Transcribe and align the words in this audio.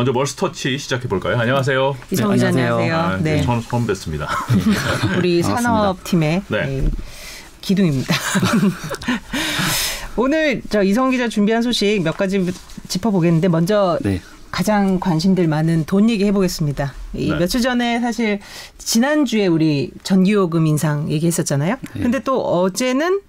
먼저 0.00 0.12
멀스터치 0.12 0.78
시작해 0.78 1.08
볼까요? 1.08 1.38
안녕하세요. 1.38 1.94
이성 2.10 2.32
기자 2.32 2.50
네, 2.50 2.62
안녕하세요. 2.62 2.96
아, 2.96 3.16
네. 3.18 3.36
네. 3.36 3.42
처음, 3.42 3.60
처음 3.60 3.86
뵙습니다. 3.86 4.30
우리 5.18 5.42
산업팀의 5.44 6.42
네. 6.48 6.88
기둥입니다. 7.60 8.14
오늘 10.16 10.62
저 10.70 10.82
이성 10.82 11.10
기자 11.10 11.28
준비한 11.28 11.60
소식 11.60 12.00
몇 12.02 12.16
가지 12.16 12.50
짚어보겠는데 12.88 13.48
먼저 13.48 13.98
네. 14.00 14.22
가장 14.50 14.98
관심들 15.00 15.46
많은 15.46 15.84
돈 15.84 16.08
얘기 16.08 16.24
해보겠습니다. 16.24 16.94
이 17.12 17.28
네. 17.28 17.36
며칠 17.36 17.60
전에 17.60 18.00
사실 18.00 18.40
지난주에 18.78 19.48
우리 19.48 19.90
전기요금 20.02 20.66
인상 20.66 21.10
얘기했었잖아요. 21.10 21.76
네. 21.94 22.02
근데 22.02 22.20
또 22.20 22.40
어제는 22.40 23.20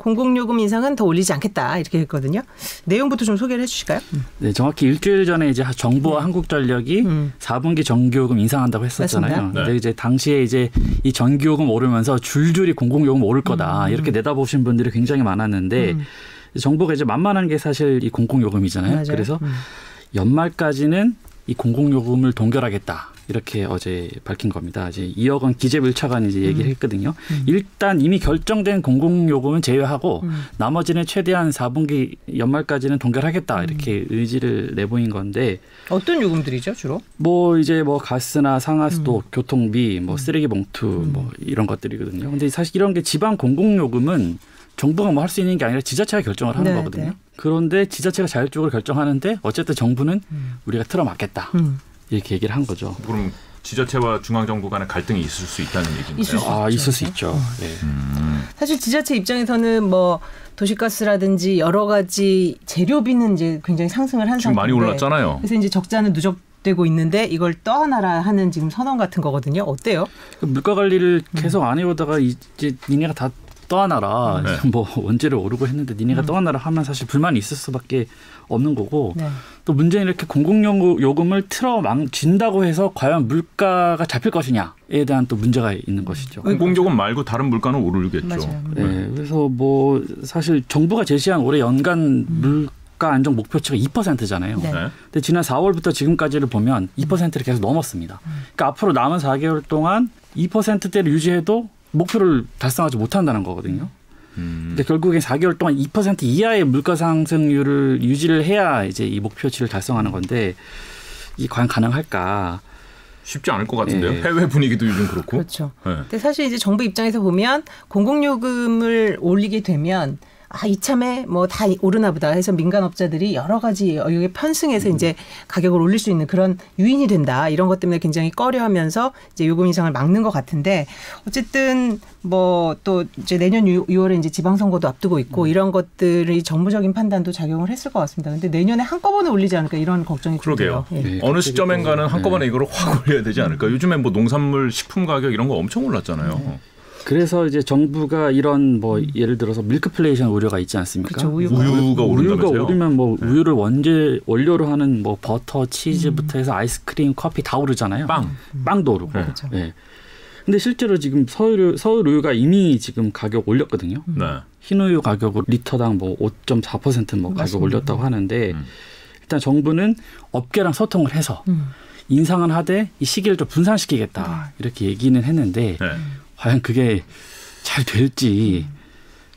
공공요금 0.00 0.58
인상은 0.60 0.96
더 0.96 1.04
올리지 1.04 1.30
않겠다 1.34 1.76
이렇게 1.76 1.98
했거든요. 2.00 2.40
내용부터 2.86 3.26
좀 3.26 3.36
소개를 3.36 3.62
해주실까요? 3.64 4.00
네, 4.38 4.50
정확히 4.52 4.86
일주일 4.86 5.26
전에 5.26 5.50
이제 5.50 5.62
정부와 5.76 6.20
음. 6.20 6.24
한국전력이 6.24 7.00
음. 7.02 7.32
4분기 7.38 7.84
전기요금 7.84 8.38
인상한다고 8.38 8.86
했었잖아요. 8.86 9.48
네. 9.48 9.52
근데 9.52 9.76
이제 9.76 9.92
당시에 9.92 10.42
이제 10.42 10.70
이 11.02 11.12
전기요금 11.12 11.68
오르면서 11.68 12.18
줄줄이 12.18 12.72
공공요금 12.72 13.22
오를 13.22 13.42
거다 13.42 13.86
음. 13.86 13.92
이렇게 13.92 14.10
내다보신 14.10 14.64
분들이 14.64 14.90
굉장히 14.90 15.22
많았는데 15.22 15.92
음. 15.92 16.00
정부가 16.58 16.94
이제 16.94 17.04
만만한 17.04 17.46
게 17.46 17.58
사실 17.58 18.02
이 18.02 18.08
공공요금이잖아요. 18.08 18.92
맞아요. 18.92 19.06
그래서 19.06 19.38
음. 19.42 19.52
연말까지는 20.14 21.14
이 21.46 21.54
공공요금을 21.54 22.32
동결하겠다. 22.32 23.08
이렇게 23.30 23.64
어제 23.64 24.10
밝힌 24.24 24.50
겁니다. 24.50 24.88
이제 24.88 25.10
2억 25.16 25.42
원 25.42 25.54
기재부 25.54 25.88
1차관이 25.90 26.28
이제 26.28 26.42
얘기를 26.42 26.66
음. 26.66 26.70
했거든요. 26.72 27.14
음. 27.30 27.42
일단 27.46 28.00
이미 28.00 28.18
결정된 28.18 28.82
공공요금은 28.82 29.62
제외하고 29.62 30.20
음. 30.24 30.44
나머지는 30.58 31.06
최대한 31.06 31.50
4분기 31.50 32.16
연말까지는 32.36 32.98
동결하겠다. 32.98 33.56
음. 33.60 33.64
이렇게 33.64 34.04
의지를 34.10 34.72
내보인 34.74 35.10
건데 35.10 35.60
어떤 35.88 36.20
요금들이죠, 36.20 36.74
주로? 36.74 37.00
뭐 37.16 37.58
이제 37.58 37.82
뭐 37.82 37.98
가스나 37.98 38.58
상하수도, 38.58 39.18
음. 39.18 39.22
교통비, 39.32 40.00
뭐 40.00 40.16
음. 40.16 40.18
쓰레기 40.18 40.46
봉투 40.48 40.86
뭐 40.86 41.30
이런 41.38 41.66
것들이거든요. 41.66 42.30
근데 42.30 42.48
사실 42.48 42.76
이런 42.76 42.92
게 42.92 43.02
지방 43.02 43.36
공공요금은 43.36 44.38
정부가 44.76 45.12
뭐 45.12 45.22
할 45.22 45.28
수 45.28 45.40
있는 45.40 45.58
게 45.58 45.64
아니라 45.64 45.80
지자체가 45.82 46.22
결정을 46.22 46.56
하는 46.56 46.72
네, 46.72 46.76
거거든요. 46.78 47.04
네. 47.04 47.12
그런데 47.36 47.86
지자체가 47.86 48.26
자율적으로 48.26 48.70
결정하는데 48.70 49.38
어쨌든 49.42 49.74
정부는 49.74 50.20
음. 50.32 50.54
우리가 50.66 50.84
틀어막겠다. 50.84 51.50
음. 52.10 52.14
이렇게 52.16 52.34
얘기를 52.34 52.54
한 52.54 52.66
거죠. 52.66 52.94
그럼 53.06 53.32
지자체와 53.62 54.20
중앙 54.22 54.46
정부 54.46 54.70
간의 54.70 54.88
갈등이 54.88 55.20
있을 55.20 55.46
수 55.46 55.62
있다는 55.62 55.90
얘기인가요? 55.90 56.18
있을 56.18 56.38
수 56.38 56.50
아, 56.50 56.68
있을 56.68 56.92
수 56.92 57.04
있죠. 57.04 57.38
네. 57.60 57.66
음. 57.82 58.42
사실 58.56 58.78
지자체 58.80 59.16
입장에서는 59.16 59.82
뭐 59.84 60.20
도시가스라든지 60.56 61.58
여러 61.58 61.86
가지 61.86 62.58
재료비는 62.66 63.34
이제 63.34 63.60
굉장히 63.64 63.88
상승을 63.88 64.30
한 64.30 64.38
지금 64.38 64.54
상태인데 64.54 64.60
많이 64.60 64.72
올랐잖아요. 64.72 65.38
그래서 65.38 65.54
이제 65.54 65.68
적자는 65.68 66.12
누적 66.12 66.38
되고 66.62 66.84
있는데 66.84 67.24
이걸 67.24 67.54
떠안아라 67.54 68.20
하는 68.20 68.50
지금 68.50 68.68
선언 68.68 68.98
같은 68.98 69.22
거거든요. 69.22 69.62
어때요? 69.62 70.04
그 70.40 70.46
물가 70.46 70.74
관리를 70.74 71.22
계속 71.36 71.62
안 71.62 71.78
해오다가 71.78 72.18
이제 72.18 72.76
니네가 72.88 73.14
다 73.14 73.30
떠안아라. 73.70 74.42
네. 74.44 74.50
뭐 74.68 74.86
원재를 74.96 75.38
오르고 75.38 75.66
했는데 75.66 75.94
니네가 75.94 76.22
음. 76.22 76.26
떠안아라 76.26 76.58
하면 76.58 76.84
사실 76.84 77.06
불만이 77.06 77.38
있을 77.38 77.56
수밖에 77.56 78.06
없는 78.48 78.74
거고 78.74 79.14
네. 79.16 79.28
또 79.64 79.72
문제는 79.72 80.08
이렇게 80.08 80.26
공공요금을 80.26 81.48
틀어 81.48 81.80
망진다고 81.80 82.64
해서 82.64 82.90
과연 82.94 83.28
물가가 83.28 84.04
잡힐 84.04 84.32
것이냐에 84.32 85.04
대한 85.06 85.26
또 85.26 85.36
문제가 85.36 85.72
있는 85.72 86.04
것이죠. 86.04 86.42
공공요금 86.42 86.94
말고 86.94 87.24
다른 87.24 87.46
물가는 87.46 87.80
오르겠죠. 87.80 88.26
맞아요. 88.26 88.62
네. 88.74 89.08
그래서 89.14 89.48
뭐 89.48 90.04
사실 90.24 90.64
정부가 90.66 91.04
제시한 91.04 91.40
올해 91.40 91.60
연간 91.60 92.26
음. 92.28 92.68
물가 92.98 93.12
안정 93.12 93.36
목표치가 93.36 93.76
2%잖아요. 93.76 94.58
네. 94.58 94.72
근데 94.72 95.20
지난 95.20 95.44
4월부터 95.44 95.94
지금까지를 95.94 96.48
보면 96.48 96.88
2%를 96.98 97.44
계속 97.44 97.60
넘었습니다. 97.60 98.20
음. 98.26 98.30
그러니까 98.56 98.66
앞으로 98.66 98.92
남은 98.92 99.18
4개월 99.18 99.62
동안 99.68 100.10
2%대를 100.36 101.12
유지해도 101.12 101.68
목표를 101.92 102.44
달성하지 102.58 102.96
못한다는 102.96 103.42
거거든요. 103.42 103.88
음. 104.38 104.66
근데 104.68 104.84
결국엔 104.84 105.20
4개월 105.20 105.58
동안 105.58 105.76
2% 105.76 106.22
이하의 106.22 106.64
물가 106.64 106.96
상승률을 106.96 108.02
유지를 108.02 108.44
해야 108.44 108.84
이제 108.84 109.06
이 109.06 109.20
목표치를 109.20 109.68
달성하는 109.68 110.12
건데 110.12 110.54
이 111.36 111.48
과연 111.48 111.68
가능할까? 111.68 112.60
쉽지 113.24 113.50
않을 113.50 113.66
것 113.66 113.76
같은데요. 113.76 114.12
네. 114.12 114.22
해외 114.22 114.46
분위기도 114.48 114.86
요즘 114.86 115.06
그렇고. 115.06 115.32
그렇죠. 115.32 115.72
네. 115.84 115.96
근데 115.96 116.18
사실 116.18 116.46
이제 116.46 116.58
정부 116.58 116.82
입장에서 116.84 117.20
보면 117.20 117.64
공공요금을 117.88 119.18
올리게 119.20 119.60
되면 119.60 120.18
아 120.52 120.66
이참에 120.66 121.26
뭐 121.26 121.46
다 121.46 121.66
오르나 121.80 122.10
보다 122.12 122.30
해서 122.30 122.50
민간업자들이 122.52 123.34
여러 123.34 123.60
가지 123.60 123.96
여기 123.96 124.28
편승해서 124.32 124.88
음. 124.88 124.94
이제 124.94 125.14
가격을 125.48 125.80
올릴 125.80 125.98
수 125.98 126.10
있는 126.10 126.26
그런 126.26 126.58
유인이 126.78 127.06
된다 127.06 127.48
이런 127.48 127.68
것 127.68 127.78
때문에 127.80 127.98
굉장히 127.98 128.30
꺼려하면서 128.30 129.12
이제 129.32 129.46
요금 129.46 129.66
인상을 129.66 129.90
막는 129.92 130.22
것 130.22 130.30
같은데 130.30 130.86
어쨌든 131.26 132.00
뭐 132.22 132.74
또 132.84 133.04
이제 133.18 133.38
내년 133.38 133.64
6월에 133.64 134.18
이제 134.18 134.30
지방선거도 134.30 134.88
앞두고 134.88 135.18
있고 135.20 135.42
음. 135.42 135.48
이런 135.48 135.72
것들이 135.72 136.42
정부적인 136.42 136.92
판단도 136.92 137.32
작용을 137.32 137.68
했을 137.70 137.92
것 137.92 138.00
같습니다. 138.00 138.30
근데 138.30 138.48
내년에 138.48 138.82
한꺼번에 138.82 139.28
올리지 139.30 139.56
않을까 139.56 139.76
이런 139.76 140.04
걱정이 140.04 140.38
그러게요. 140.38 140.86
예. 140.92 141.02
네. 141.02 141.18
어느 141.22 141.40
시점엔가는 141.40 142.06
한꺼번에 142.06 142.44
네. 142.44 142.48
이거를 142.48 142.66
확 142.70 143.06
올려야 143.06 143.22
되지 143.22 143.40
않을까. 143.40 143.66
음. 143.66 143.72
요즘에 143.72 143.96
뭐 143.96 144.12
농산물 144.12 144.70
식품 144.70 145.06
가격 145.06 145.32
이런 145.32 145.48
거 145.48 145.54
엄청 145.54 145.84
올랐잖아요. 145.84 146.40
네. 146.44 146.60
그래서 147.04 147.46
이제 147.46 147.62
정부가 147.62 148.30
이런 148.30 148.80
뭐 148.80 149.00
예를 149.14 149.38
들어서 149.38 149.62
밀크플레이션 149.62 150.28
우려가 150.28 150.58
있지 150.58 150.76
않습니까? 150.78 151.14
그렇죠, 151.14 151.34
우유가, 151.34 151.56
우유가 151.56 152.04
우유가 152.04 152.48
오르면 152.48 152.96
뭐 152.96 153.16
네. 153.20 153.26
우유를 153.26 153.52
원재 153.52 154.20
원료로 154.26 154.66
하는 154.66 155.02
뭐 155.02 155.16
버터, 155.20 155.66
치즈부터 155.66 156.38
해서 156.38 156.52
아이스크림, 156.52 157.14
커피 157.14 157.42
다 157.42 157.56
오르잖아요. 157.58 158.06
빵, 158.06 158.30
빵도 158.64 158.92
오르고. 158.92 159.12
네. 159.14 159.22
그렇죠. 159.22 159.48
네. 159.50 159.72
근데 160.44 160.58
실제로 160.58 160.98
지금 160.98 161.26
서울 161.28 161.76
서울 161.78 162.08
우유가 162.08 162.32
이미 162.32 162.78
지금 162.78 163.12
가격 163.12 163.48
올렸거든요. 163.48 164.02
네. 164.06 164.24
흰우유 164.60 165.00
가격을 165.02 165.44
리터당 165.46 165.98
뭐 165.98 166.16
5.4%뭐 166.18 167.34
가격 167.34 167.62
올렸다고 167.62 168.02
하는데 168.02 168.52
음. 168.52 168.64
일단 169.22 169.38
정부는 169.38 169.96
업계랑 170.32 170.72
소통을 170.72 171.14
해서 171.14 171.44
음. 171.48 171.68
인상은 172.08 172.50
하되 172.50 172.90
이 172.98 173.04
시기를 173.04 173.36
좀 173.36 173.46
분산시키겠다 173.48 174.22
음. 174.24 174.54
이렇게 174.58 174.86
얘기는 174.86 175.22
했는데 175.22 175.76
네. 175.80 175.86
과연 176.40 176.62
그게 176.62 177.04
잘 177.62 177.84
될지 177.84 178.66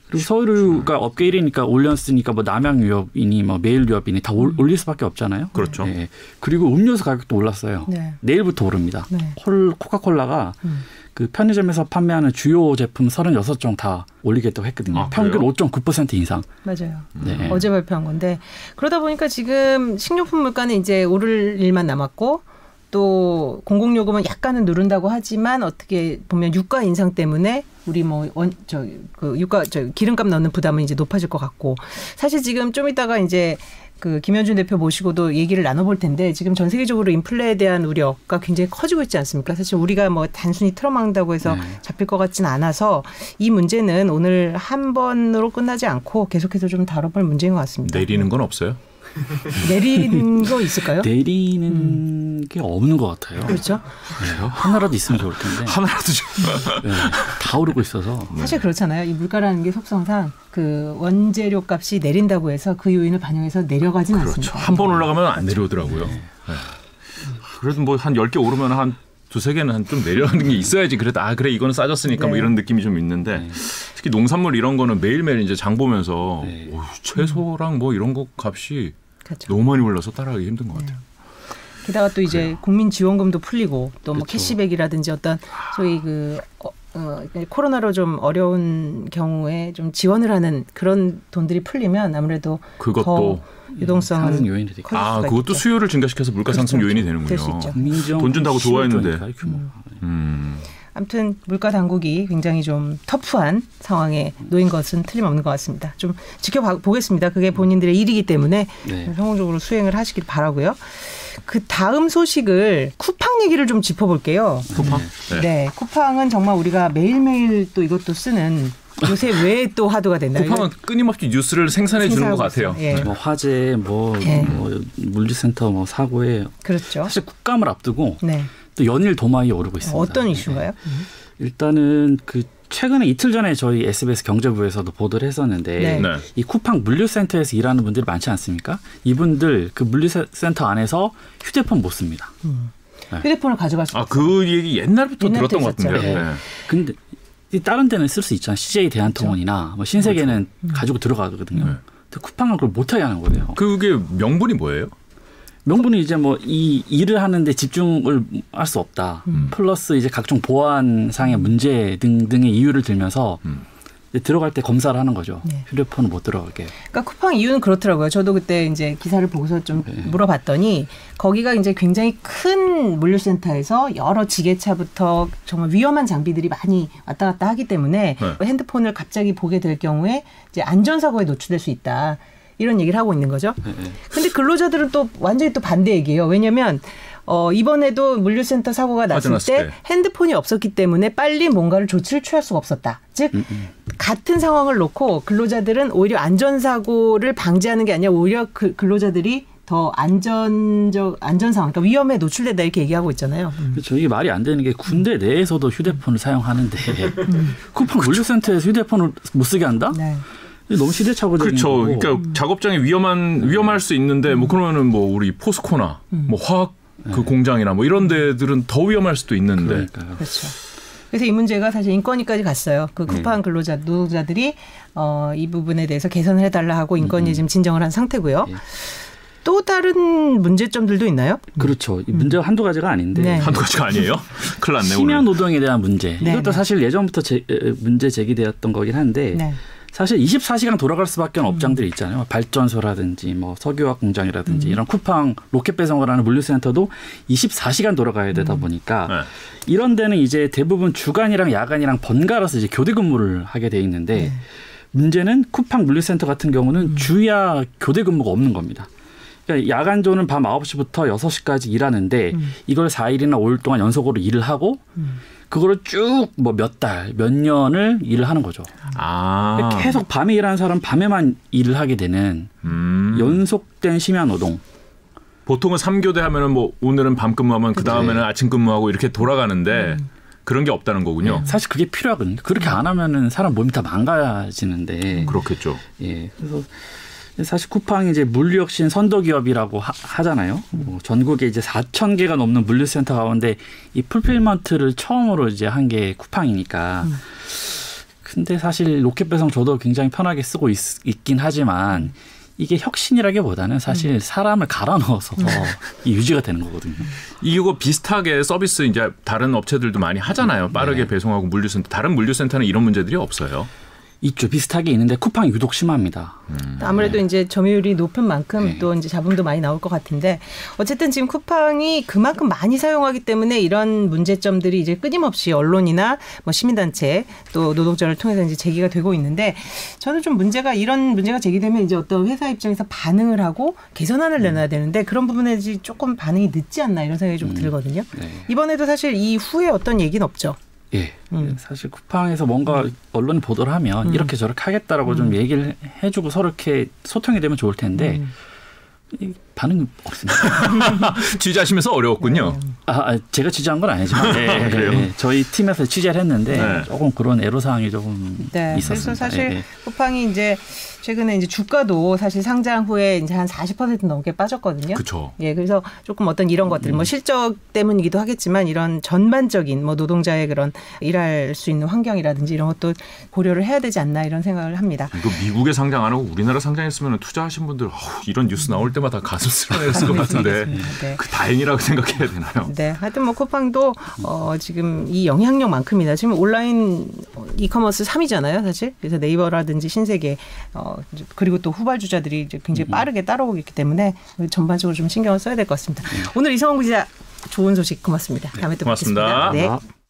그리고 0.08 0.24
서울가 0.24 1.00
업계 1.00 1.30
1위니까 1.30 1.68
올렸으니까 1.68 2.34
뭐 2.34 2.44
남양 2.44 2.84
유업이니 2.84 3.44
뭐 3.44 3.58
매일 3.58 3.90
유업이니 3.90 4.22
다 4.22 4.32
올, 4.32 4.54
릴 4.58 4.78
수밖에 4.78 5.06
없잖아요. 5.06 5.50
그렇죠. 5.54 5.86
네. 5.86 6.08
그리고 6.40 6.68
음료수 6.68 7.04
가격도 7.04 7.36
올랐어요. 7.36 7.86
네. 7.90 8.14
내일부터 8.20 8.66
오릅니다. 8.66 9.06
네. 9.10 9.18
콜, 9.36 9.74
코카콜라가 9.78 10.54
음. 10.66 10.84
그 11.16 11.28
편의점에서 11.32 11.86
판매하는 11.86 12.32
주요 12.32 12.76
제품 12.76 13.08
36종 13.08 13.76
다 13.76 14.06
올리겠다고 14.22 14.66
했거든요. 14.68 15.00
아, 15.00 15.10
평균 15.10 15.42
5.9% 15.42 16.14
인상. 16.14 16.42
맞아요. 16.64 17.00
네. 17.14 17.50
어제 17.52 17.70
발표한 17.70 18.06
건데 18.06 18.40
그러다 18.76 19.00
보니까 19.00 19.28
지금 19.28 19.98
식료품 19.98 20.44
물가는 20.44 20.74
이제 20.76 21.04
오를 21.04 21.60
일만 21.60 21.88
남았고 21.88 22.53
또 22.94 23.64
공공요금은 23.66 24.24
약간은 24.26 24.66
누른다고 24.66 25.10
하지만 25.10 25.64
어떻게 25.64 26.20
보면 26.30 26.54
유가 26.54 26.84
인상 26.84 27.16
때문에 27.16 27.64
우리 27.88 28.04
뭐원저그 28.04 29.36
유가 29.38 29.64
저 29.64 29.86
기름값 29.88 30.28
넣는 30.28 30.52
부담은 30.52 30.84
이제 30.84 30.94
높아질 30.94 31.28
것 31.28 31.40
같고 31.40 31.74
사실 32.16 32.44
지금 32.44 32.72
좀 32.72 32.88
이따가 32.88 33.18
이제 33.18 33.58
그 33.98 34.20
김현준 34.20 34.58
대표 34.58 34.78
모시고도 34.78 35.34
얘기를 35.34 35.64
나눠볼 35.64 35.98
텐데 35.98 36.34
지금 36.34 36.54
전 36.54 36.70
세계적으로 36.70 37.12
인플레에 37.12 37.56
대한 37.56 37.84
우려가 37.84 38.40
굉장히 38.40 38.70
커지고 38.70 39.02
있지 39.02 39.18
않습니까? 39.18 39.56
사실 39.56 39.76
우리가 39.76 40.12
뭐 40.12 40.28
단순히 40.28 40.76
틀어막는다고 40.76 41.34
해서 41.34 41.56
네. 41.56 41.62
잡힐 41.82 42.06
것 42.06 42.20
같지는 42.20 42.48
않아서 42.48 43.02
이 43.40 43.50
문제는 43.50 44.12
오늘 44.12 44.56
한 44.56 44.94
번으로 44.94 45.50
끝나지 45.50 45.88
않고 45.88 46.28
계속해서 46.28 46.68
좀 46.68 46.86
다뤄볼 46.86 47.24
문제인 47.24 47.54
것 47.54 47.60
같습니다. 47.62 47.98
내리는 47.98 48.30
건 48.30 48.42
없어요? 48.42 48.76
내리는 49.70 50.44
거 50.44 50.62
있을까요? 50.62 51.02
내리는 51.04 51.68
음. 51.68 52.42
게 52.50 52.60
없는 52.62 52.98
것 52.98 53.08
같아요. 53.20 53.46
그렇죠. 53.46 53.80
그래요? 54.20 54.50
하나라도 54.54 54.96
있으면 54.96 55.20
좋을 55.20 55.34
텐데. 55.38 55.66
하나라도 55.72 56.04
좀. 56.12 56.28
네, 56.84 56.92
다 57.42 57.58
오르고 57.58 57.82
있어서. 57.82 58.20
사실 58.38 58.60
그렇잖아요. 58.60 59.10
이 59.10 59.14
물가라는 59.14 59.64
게 59.64 59.72
속성상 59.72 60.32
그 60.52 60.96
원재료 60.98 61.64
값이 61.68 62.00
내린다고 62.00 62.52
해서 62.52 62.76
그 62.76 62.94
요인을 62.94 63.20
반영해서 63.20 63.64
내려가진 63.64 64.16
그렇죠. 64.18 64.32
않습니다. 64.38 64.60
한 64.60 64.76
번 64.76 64.90
올라가면 64.92 65.26
안 65.28 65.46
내려오더라고요. 65.46 66.06
네. 66.06 66.12
네. 66.14 66.54
그래도 67.62 67.82
뭐 67.82 67.96
한 67.98 68.16
열 68.16 68.30
개 68.30 68.40
오르면 68.40 68.72
한 68.74 68.96
두세 69.30 69.54
개는 69.54 69.74
한 69.74 69.86
좀 69.86 70.04
내려가는 70.04 70.48
게 70.48 70.54
있어야지 70.56 70.98
그래도 70.98 71.20
아 71.22 71.34
그래 71.34 71.50
이거는 71.50 71.74
싸졌으니까 71.74 72.28
뭐 72.28 72.28
네. 72.28 72.30
뭐 72.32 72.38
이런 72.38 72.56
느낌이 72.56 72.84
좀 72.84 72.98
있는데 73.00 73.40
네. 73.40 73.50
특히 73.96 74.10
농산물 74.10 74.56
이런 74.56 74.78
거는 74.78 75.00
매일매일 75.02 75.40
이제 75.42 75.56
장 75.56 75.76
보면서 75.78 76.42
네. 76.46 76.70
오, 76.72 76.82
채소랑 77.02 77.80
뭐 77.80 77.94
이런 77.94 78.14
거 78.14 78.28
값이 78.38 78.94
그렇죠. 79.24 79.48
너무 79.48 79.64
많이 79.64 79.84
올라서 79.84 80.12
따라가기 80.12 80.46
힘든 80.46 80.68
것 80.68 80.80
같아요. 80.80 80.98
게다가 81.86 82.08
또 82.10 82.22
이제 82.22 82.40
그래요. 82.42 82.58
국민 82.62 82.90
지원금도 82.90 83.40
풀리고 83.40 83.92
또 84.04 84.14
뭐 84.14 84.24
캐시백이라든지 84.26 85.12
어떤 85.12 85.38
소위 85.76 86.00
그 86.00 86.40
어, 86.60 86.70
어, 86.94 87.24
코로나로 87.50 87.92
좀 87.92 88.20
어려운 88.22 89.10
경우에 89.12 89.74
좀 89.74 89.92
지원을 89.92 90.32
하는 90.32 90.64
그런 90.74 91.22
돈들이 91.32 91.62
풀리면 91.62 92.16
아무래도 92.16 92.60
그것도 92.78 93.42
유동성은 93.80 94.26
상승 94.28 94.48
요인이 94.48 94.70
되겠 94.70 94.86
아 94.94 95.20
그것도 95.22 95.40
있겠죠. 95.40 95.54
수요를 95.56 95.90
증가시켜서 95.90 96.32
물가 96.32 96.52
그렇죠. 96.52 96.60
상승 96.60 96.80
요인이 96.82 97.04
되는군요. 97.04 98.18
돈 98.20 98.32
준다고 98.34 98.60
좋아했는데. 98.60 99.10
음. 99.46 99.72
음. 100.04 100.58
아무튼 100.94 101.36
물가 101.46 101.72
당국이 101.72 102.28
굉장히 102.28 102.62
좀 102.62 103.00
터프한 103.06 103.64
상황에 103.80 104.34
놓인 104.50 104.70
것은 104.70 105.04
틀림없는 105.04 105.42
것 105.44 105.50
같습니다. 105.52 105.94
좀 105.98 106.14
지켜보겠습니다. 106.42 107.30
그게 107.30 107.52
본인들의 107.52 107.98
일이기 107.98 108.24
때문에 108.26 108.68
네. 108.88 109.14
성공적으로 109.16 109.60
수행을 109.60 109.96
하시길 109.96 110.24
바라고요. 110.28 110.76
그 111.46 111.64
다음 111.66 112.10
소식을 112.10 112.92
쿠팡 112.98 113.42
얘기를 113.44 113.66
좀 113.66 113.82
짚어볼게요. 113.82 114.62
쿠팡? 114.76 115.02
네. 115.32 115.42
네. 115.42 115.70
쿠팡은 115.76 116.30
정말 116.30 116.56
우리가 116.58 116.90
매일매일 116.90 117.70
또 117.74 117.82
이것도 117.82 118.14
쓰는 118.14 118.72
요새 119.10 119.32
왜 119.44 119.68
또 119.76 119.88
화두가 119.88 120.20
됐나요? 120.20 120.48
쿠팡은 120.48 120.70
끊임없이 120.82 121.28
뉴스를 121.28 121.70
생산해 121.70 122.08
주는 122.10 122.30
것 122.30 122.38
같아요. 122.38 122.76
예. 122.78 122.96
뭐 123.02 123.14
화재, 123.14 123.76
뭐, 123.78 124.16
예. 124.22 124.44
뭐 124.44 124.80
물류센터 124.98 125.72
뭐 125.72 125.88
사고에 125.88 126.46
그렇죠. 126.64 127.04
사실 127.04 127.26
국감을 127.26 127.68
앞두고 127.68 128.18
네. 128.22 128.44
또 128.76 128.86
연일 128.86 129.16
도마에 129.16 129.52
오르고 129.52 129.78
있습니다. 129.78 130.00
어떤 130.00 130.28
이슈인가요? 130.30 130.72
네. 130.72 130.76
일단은 131.40 132.20
그 132.26 132.44
최근에 132.70 133.06
이틀 133.06 133.32
전에 133.32 133.54
저희 133.54 133.86
SBS 133.86 134.24
경제부에서도 134.24 134.92
보도를 134.92 135.28
했었는데 135.28 135.80
네. 135.80 136.00
네. 136.00 136.10
이 136.36 136.44
쿠팡 136.44 136.84
물류센터에서 136.84 137.56
일하는 137.56 137.84
분들이 137.84 138.04
많지 138.06 138.30
않습니까? 138.32 138.80
이분들 139.04 139.72
그 139.74 139.84
물류센터 139.84 140.66
안에서 140.66 141.12
휴대폰 141.44 141.82
못 141.82 141.92
씁니다. 141.92 142.32
음. 142.46 142.72
네. 143.12 143.18
휴대폰을 143.18 143.58
가져갈 143.58 143.86
수. 143.86 143.98
아그 143.98 144.48
얘기 144.48 144.80
옛날부터 144.80 145.30
들었던 145.30 145.62
것 145.62 145.76
같은데요. 145.76 146.02
네. 146.02 146.16
네. 146.16 146.34
근데 146.68 146.94
다른 147.64 147.88
데는 147.88 148.08
쓸 148.08 148.24
수 148.24 148.34
있잖아요. 148.34 148.56
CJ 148.56 148.90
대한통운이나 148.90 149.56
그렇죠. 149.56 149.76
뭐 149.76 149.86
신세계는 149.86 150.48
그렇죠. 150.62 150.76
가지고 150.76 150.98
들어가거든요. 150.98 151.66
네. 151.66 151.72
근데 152.10 152.28
쿠팡은 152.28 152.58
그걸 152.58 152.70
못하게 152.70 153.04
하는 153.04 153.22
거예요. 153.22 153.54
그게 153.56 153.96
명분이 154.18 154.56
뭐예요? 154.56 154.88
명분이 155.66 156.00
이제 156.00 156.16
뭐 156.16 156.38
이 156.44 156.84
일을 156.90 157.22
하는데 157.22 157.52
집중을 157.54 158.24
할 158.52 158.66
수 158.68 158.80
없다. 158.80 159.24
음. 159.28 159.48
플러스 159.52 159.96
이제 159.98 160.10
각종 160.10 160.42
보안상의 160.42 161.38
문제 161.38 161.98
등등의 162.00 162.52
이유를 162.52 162.82
들면서 162.82 163.40
음. 163.46 163.62
들어갈 164.24 164.52
때 164.52 164.62
검사를 164.62 164.98
하는 165.00 165.14
거죠. 165.16 165.42
네. 165.44 165.64
휴대폰은 165.68 166.10
못 166.12 166.22
들어가게. 166.22 166.68
그러니까 166.92 167.04
쿠팡 167.04 167.34
이유는 167.36 167.62
그렇더라고요. 167.62 168.10
저도 168.10 168.34
그때 168.34 168.68
이제 168.68 168.96
기사를 169.00 169.26
보고서 169.28 169.64
좀 169.64 169.84
네. 169.88 169.94
물어봤더니 170.04 170.86
거기가 171.18 171.56
이제 171.56 171.74
굉장히 171.76 172.16
큰 172.22 173.00
물류센터에서 173.00 173.96
여러 173.96 174.26
지게차부터 174.26 175.30
정말 175.46 175.72
위험한 175.72 176.06
장비들이 176.06 176.48
많이 176.50 176.90
왔다 177.08 177.26
갔다 177.32 177.48
하기 177.50 177.68
때문에 177.68 178.18
네. 178.20 178.46
핸드폰을 178.46 178.94
갑자기 178.94 179.34
보게 179.34 179.60
될 179.60 179.80
경우에 179.80 180.24
이제 180.52 180.62
안전사고에 180.62 181.26
노출될 181.26 181.58
수 181.58 181.72
있다. 181.72 182.18
이런 182.58 182.80
얘기를 182.80 183.00
하고 183.00 183.14
있는 183.14 183.28
거죠. 183.30 183.54
네, 183.64 183.72
네. 183.72 183.92
근데 184.10 184.30
근로자들은 184.30 184.92
또 184.92 185.10
완전히 185.20 185.54
또 185.54 185.62
반대 185.62 185.92
얘기예요. 185.92 186.26
왜냐하면 186.28 186.80
어, 187.26 187.54
이번에도 187.54 188.18
물류센터 188.18 188.74
사고가 188.74 189.08
났을 189.08 189.38
때, 189.46 189.64
때, 189.64 189.70
핸드폰이 189.86 190.34
없었기 190.34 190.76
때문에 190.76 191.10
빨리 191.10 191.50
뭔가를 191.50 191.88
조치를 191.88 192.22
취할 192.22 192.44
수가 192.44 192.58
없었다. 192.58 193.00
즉 193.14 193.34
음, 193.34 193.46
음. 193.50 193.68
같은 193.98 194.40
상황을 194.40 194.76
놓고 194.76 195.22
근로자들은 195.22 195.92
오히려 195.92 196.18
안전사고를 196.18 197.34
방지하는 197.34 197.86
게 197.86 197.94
아니라 197.94 198.12
오히려 198.12 198.48
그 198.52 198.76
근로자들이 198.76 199.46
더 199.66 199.94
안전적 199.96 201.18
안전 201.22 201.54
상황, 201.54 201.72
그러니까 201.72 201.90
위험에 201.90 202.18
노출된다 202.18 202.64
이렇게 202.64 202.82
얘기하고 202.82 203.12
있잖아요. 203.12 203.54
음. 203.60 203.72
그렇죠. 203.72 203.98
이게 203.98 204.10
말이 204.10 204.30
안 204.30 204.44
되는 204.44 204.62
게 204.62 204.74
군대 204.74 205.16
내에서도 205.16 205.70
휴대폰을 205.70 206.20
사용하는데 206.20 206.78
음. 207.20 207.56
쿠팡 207.72 208.02
물류센터에서 208.04 208.68
휴대폰을 208.68 209.14
못 209.32 209.44
쓰게 209.46 209.64
한다? 209.64 209.94
네. 209.96 210.18
너무 210.78 210.92
시대착오적인 210.92 211.52
그렇죠. 211.52 211.70
거고. 211.70 211.84
그러니까 211.84 212.12
음. 212.14 212.34
작업장에 212.34 212.78
위험한 212.80 213.50
위험할 213.50 213.80
수 213.80 213.94
있는데 213.96 214.36
뭐 214.36 214.48
그러면은 214.48 214.88
뭐 214.88 215.14
우리 215.14 215.32
포스코나 215.32 216.02
음. 216.14 216.26
뭐 216.30 216.40
화학 216.42 216.74
그 217.04 217.20
네. 217.20 217.24
공장이나 217.24 217.74
뭐 217.74 217.86
이런 217.86 218.08
데들은 218.08 218.66
더 218.68 218.82
위험할 218.84 219.16
수도 219.16 219.36
있는데. 219.36 219.88
그러니까요. 219.88 220.16
그렇죠. 220.16 220.48
그래서 221.10 221.26
이 221.26 221.32
문제가 221.32 221.70
사실 221.70 221.92
인권위까지 221.92 222.42
갔어요. 222.42 222.88
그 222.96 223.06
쿠팡 223.06 223.40
음. 223.40 223.42
근로자 223.44 223.76
노동자들이 223.76 224.56
어, 224.96 225.32
이 225.36 225.48
부분에 225.48 225.86
대해서 225.86 226.10
개선을 226.10 226.44
해달라 226.44 226.76
하고 226.78 226.98
인권위 226.98 227.30
음. 227.30 227.34
지금 227.34 227.48
진정을 227.48 227.84
한 227.84 227.92
상태고요. 227.92 228.48
예. 228.50 228.56
또 229.44 229.62
다른 229.62 230.42
문제점들도 230.42 231.06
있나요? 231.06 231.38
그렇죠. 231.60 232.02
이 232.08 232.12
문제가 232.12 232.42
음. 232.44 232.48
한두 232.48 232.64
가지가 232.64 232.90
아닌데 232.90 233.22
네. 233.22 233.38
한두 233.38 233.60
가지가 233.60 233.88
아니에요? 233.88 234.16
큰일 234.60 234.78
났네. 234.78 234.96
심야 234.96 235.22
노동에 235.22 235.60
대한 235.60 235.82
문제. 235.82 236.18
네. 236.22 236.32
이것도 236.32 236.50
네. 236.50 236.52
사실 236.52 236.82
예전부터 236.82 237.22
제, 237.22 237.46
문제 237.82 238.10
제기되었던 238.10 238.74
거긴 238.74 238.96
한데 238.96 239.36
네. 239.38 239.54
사실 239.94 240.18
24시간 240.18 240.80
돌아갈 240.80 241.06
수밖에 241.06 241.40
없는 241.40 241.52
음. 241.52 241.54
업장들이 241.54 241.88
있잖아요. 241.90 242.26
발전소라든지 242.28 243.36
뭐 243.36 243.56
석유화학 243.60 244.00
공장이라든지 244.00 244.68
음. 244.68 244.72
이런 244.72 244.86
쿠팡 244.88 245.36
로켓 245.52 245.78
배송을 245.78 246.10
하는 246.10 246.24
물류센터도 246.24 246.90
24시간 247.30 247.96
돌아가야 247.96 248.34
되다 248.34 248.56
음. 248.56 248.60
보니까 248.60 249.08
네. 249.08 249.72
이런 249.72 249.96
데는 249.96 250.18
이제 250.18 250.50
대부분 250.52 250.94
주간이랑 250.94 251.52
야간이랑 251.52 252.00
번갈아서 252.00 252.58
이제 252.58 252.68
교대 252.72 252.94
근무를 252.94 253.44
하게 253.44 253.70
돼 253.70 253.80
있는데 253.82 254.16
네. 254.16 254.32
문제는 254.90 255.46
쿠팡 255.52 255.86
물류센터 255.86 256.26
같은 256.26 256.52
경우는 256.52 256.82
음. 256.82 256.96
주야 256.96 257.64
교대 257.80 258.02
근무가 258.02 258.32
없는 258.32 258.54
겁니다. 258.54 258.88
그러니까 259.46 259.70
야간조는 259.70 260.26
밤 260.26 260.42
9시부터 260.42 261.16
6시까지 261.16 261.70
일하는데 261.70 262.32
음. 262.34 262.52
이걸 262.66 262.88
4일이나 262.88 263.36
5일 263.36 263.62
동안 263.62 263.80
연속으로 263.80 264.20
일을 264.20 264.42
하고 264.42 264.80
음. 264.98 265.20
그거를 265.54 265.82
쭉 265.84 266.32
뭐 266.36 266.56
몇 266.56 266.80
달, 266.80 267.14
몇 267.16 267.32
년을 267.32 268.00
일을 268.02 268.28
하는 268.28 268.42
거죠. 268.42 268.64
아. 268.96 269.70
계속 269.80 270.08
밤에 270.08 270.34
일하는 270.34 270.58
사람 270.58 270.80
밤에만 270.82 271.36
일을 271.52 271.78
하게 271.78 271.96
되는 271.96 272.50
음. 272.66 273.16
연속된 273.20 274.00
심야 274.00 274.26
노동. 274.26 274.60
보통은 275.46 275.78
3교대 275.78 276.18
하면은 276.22 276.52
뭐 276.52 276.72
오늘은 276.82 277.16
밤 277.16 277.36
근무하면 277.36 277.74
그 277.74 277.84
다음에는 277.84 278.24
아침 278.24 278.50
근무하고 278.50 278.90
이렇게 278.90 279.10
돌아가는데 279.10 279.98
음. 280.00 280.10
그런 280.44 280.64
게 280.64 280.72
없다는 280.72 281.04
거군요. 281.04 281.40
네. 281.42 281.46
사실 281.46 281.70
그게 281.70 281.86
필요하거든요. 281.86 282.38
그렇게 282.42 282.68
안 282.70 282.88
하면은 282.88 283.30
사람 283.30 283.54
몸이 283.54 283.72
다 283.72 283.84
망가지는데. 283.84 285.26
그렇겠죠. 285.26 285.78
예. 286.02 286.32
그래서 286.36 286.64
사실 287.44 287.68
쿠팡이 287.70 288.12
이제 288.12 288.24
물류혁신 288.24 288.90
선도기업이라고 288.90 289.80
하, 289.80 290.24
잖아요 290.24 290.62
뭐 290.70 291.00
전국에 291.02 291.48
이제 291.48 291.62
4천 291.62 292.16
개가 292.18 292.36
넘는 292.36 292.66
물류센터 292.66 293.16
가운데 293.16 293.56
이 293.96 294.04
fulfillment를 294.04 294.94
처음으로 294.94 295.48
이제 295.48 295.66
한 295.66 295.88
게 295.88 296.14
쿠팡이니까. 296.18 297.04
음. 297.08 297.14
근데 298.22 298.58
사실 298.58 299.04
로켓 299.06 299.30
배송 299.30 299.52
저도 299.52 299.78
굉장히 299.78 300.10
편하게 300.10 300.42
쓰고 300.42 300.70
있, 300.70 300.78
긴 301.24 301.38
하지만 301.40 302.14
이게 302.58 302.78
혁신이라기보다는 302.80 303.80
사실 303.80 304.12
음. 304.14 304.20
사람을 304.20 304.68
갈아 304.68 304.98
넣어서 304.98 305.36
음. 305.40 305.46
유지가 306.06 306.42
되는 306.42 306.62
거거든요. 306.62 306.94
이거 307.42 307.78
비슷하게 307.78 308.44
서비스 308.44 308.84
이제 308.84 309.10
다른 309.24 309.54
업체들도 309.56 310.00
많이 310.00 310.20
하잖아요. 310.20 310.70
빠르게 310.72 311.02
네. 311.04 311.08
배송하고 311.08 311.48
물류센터 311.48 311.90
다른 311.90 312.16
물류센터는 312.16 312.66
이런 312.66 312.84
문제들이 312.84 313.16
없어요. 313.16 313.68
있죠. 314.24 314.48
비슷하게 314.48 314.92
있는데 314.92 315.16
쿠팡이 315.18 315.50
유독 315.50 315.74
심합니다. 315.74 316.36
음. 316.50 316.80
아무래도 316.82 317.18
네. 317.18 317.26
이제 317.26 317.48
점유율이 317.48 317.96
높은 317.96 318.24
만큼 318.24 318.66
네. 318.66 318.80
또 318.80 318.94
이제 318.94 319.10
자본도 319.10 319.44
많이 319.44 319.60
나올 319.60 319.80
것 319.80 319.90
같은데 319.90 320.40
어쨌든 320.78 321.12
지금 321.12 321.28
쿠팡이 321.28 322.06
그만큼 322.08 322.48
많이 322.48 322.78
사용하기 322.78 323.22
때문에 323.22 323.60
이런 323.60 324.10
문제점들이 324.10 324.80
이제 324.80 324.96
끊임없이 324.96 325.52
언론이나 325.52 326.18
뭐 326.46 326.54
시민단체 326.54 327.26
또 327.52 327.74
노동자를 327.74 328.16
통해서 328.16 328.44
이제 328.44 328.56
제기가 328.56 328.88
되고 328.88 329.14
있는데 329.14 329.56
저는 330.00 330.22
좀 330.22 330.38
문제가 330.38 330.74
이런 330.74 331.00
문제가 331.00 331.40
제기되면 331.40 331.84
이제 331.84 331.96
어떤 331.96 332.28
회사 332.28 332.50
입장에서 332.50 332.86
반응을 332.88 333.42
하고 333.42 333.76
개선안을 333.94 334.40
음. 334.40 334.44
내놔야 334.44 334.68
되는데 334.68 335.04
그런 335.04 335.28
부분에 335.28 335.60
조금 335.82 336.16
반응이 336.16 336.52
늦지 336.54 336.82
않나 336.82 337.04
이런 337.04 337.18
생각이 337.18 337.38
좀 337.38 337.50
음. 337.50 337.56
들거든요. 337.56 338.04
네. 338.18 338.30
이번에도 338.48 338.86
사실 338.86 339.16
이 339.16 339.36
후에 339.36 339.68
어떤 339.68 340.00
얘기는 340.00 340.24
없죠. 340.24 340.56
예. 340.94 341.14
음. 341.32 341.56
사실 341.58 341.90
쿠팡에서 341.90 342.46
뭔가 342.46 342.84
언론이 343.12 343.42
보도를 343.42 343.74
하면 343.74 344.10
음. 344.10 344.14
이렇게 344.14 344.36
저렇게 344.36 344.62
하겠다라고 344.62 345.12
음. 345.12 345.16
좀 345.16 345.36
얘기를 345.36 345.76
해주고 346.04 346.30
서로 346.30 346.50
이렇게 346.50 346.88
소통이 347.04 347.40
되면 347.40 347.58
좋을 347.58 347.74
텐데 347.74 348.22
음. 349.20 349.34
반응이 349.56 349.86
없습니다. 350.04 351.14
취재하시면서 351.40 351.92
어려웠군요. 351.92 352.58
네. 352.60 352.68
아, 352.86 353.12
아, 353.12 353.18
제가 353.32 353.50
취재한 353.50 353.80
건 353.80 353.90
아니지만 353.90 354.34
네, 354.34 354.70
네, 354.70 355.12
저희 355.18 355.44
팀에서 355.44 355.86
취재를 355.86 356.22
했는데 356.22 356.58
네. 356.58 356.84
조금 356.86 357.12
그런 357.12 357.42
애로 357.44 357.60
사항이 357.60 357.90
조금 357.92 358.36
네, 358.52 358.76
있었습니다. 358.78 359.04
그래서 359.04 359.16
사실. 359.16 359.64
쿠팡이 359.86 360.30
이제 360.32 360.58
최근에 361.02 361.36
이제 361.36 361.48
주가도 361.48 362.16
사실 362.16 362.42
상장 362.42 362.86
후에 362.86 363.18
이제 363.18 363.34
한 363.34 363.46
40% 363.46 364.06
넘게 364.06 364.32
빠졌거든요. 364.32 364.96
그렇죠. 364.96 365.34
예, 365.42 365.54
그래서 365.54 365.84
조금 366.04 366.28
어떤 366.28 366.50
이런 366.50 366.70
것들, 366.70 366.92
뭐 366.92 366.96
음. 366.96 366.98
뭐 367.00 367.04
실적 367.04 367.56
때문이기도 367.74 368.20
하겠지만 368.20 368.70
이런 368.70 369.02
전반적인 369.02 369.84
뭐 369.84 369.96
노동자의 369.96 370.48
그런 370.48 370.72
일할 371.02 371.56
수 371.56 371.70
있는 371.70 371.88
환경이라든지 371.88 372.54
이런 372.54 372.70
것도 372.70 372.94
고려를 373.32 373.66
해야 373.66 373.80
되지 373.80 374.00
않나 374.00 374.24
이런 374.24 374.42
생각을 374.42 374.76
합니다. 374.76 375.10
이거 375.18 375.30
미국에 375.44 375.74
상장 375.74 376.06
안 376.06 376.14
하고 376.14 376.22
우리나라 376.32 376.62
상장했으면 376.62 377.20
투자하신 377.20 377.68
분들 377.68 377.88
어우, 377.88 378.22
이런 378.28 378.48
뉴스 378.48 378.70
나올 378.70 378.94
때마다 378.94 379.20
가슴 379.20 379.43
가슴스러웠을 379.44 380.08
것 380.08 380.14
같은데 380.16 380.66
네. 380.66 381.16
그 381.18 381.28
다행이라고 381.28 381.80
생각해야 381.80 382.30
되나요? 382.30 382.72
네, 382.76 382.90
하여튼 382.92 383.24
뭐 383.26 383.34
쿠팡도 383.34 383.94
어, 384.24 384.56
지금 384.60 385.06
이 385.10 385.28
영향력만큼이나 385.28 386.16
지금 386.16 386.38
온라인 386.38 387.12
이커머스 387.58 388.04
3위잖아요, 388.06 388.64
사실. 388.64 388.94
그래서 389.00 389.18
네이버라든지 389.18 389.90
신세계 389.90 390.38
어, 390.74 390.98
그리고 391.36 391.58
또 391.60 391.72
후발주자들이 391.72 392.42
이제 392.42 392.60
굉장히 392.64 392.90
빠르게 392.90 393.24
따라오고 393.26 393.58
있기 393.60 393.74
때문에 393.74 394.14
전반적으로 394.50 394.96
좀 394.96 395.10
신경을 395.10 395.40
써야 395.40 395.56
될 395.56 395.64
것 395.66 395.76
같습니다. 395.76 396.04
오늘 396.36 396.52
이성훈 396.52 396.82
기자 396.84 397.08
좋은 397.50 397.74
소식 397.76 398.04
고맙습니다. 398.04 398.50
다음에 398.60 398.76
또 398.76 398.86
고맙습니다. 398.86 399.52
뵙겠습니다. 399.52 399.78
네. 399.80 400.03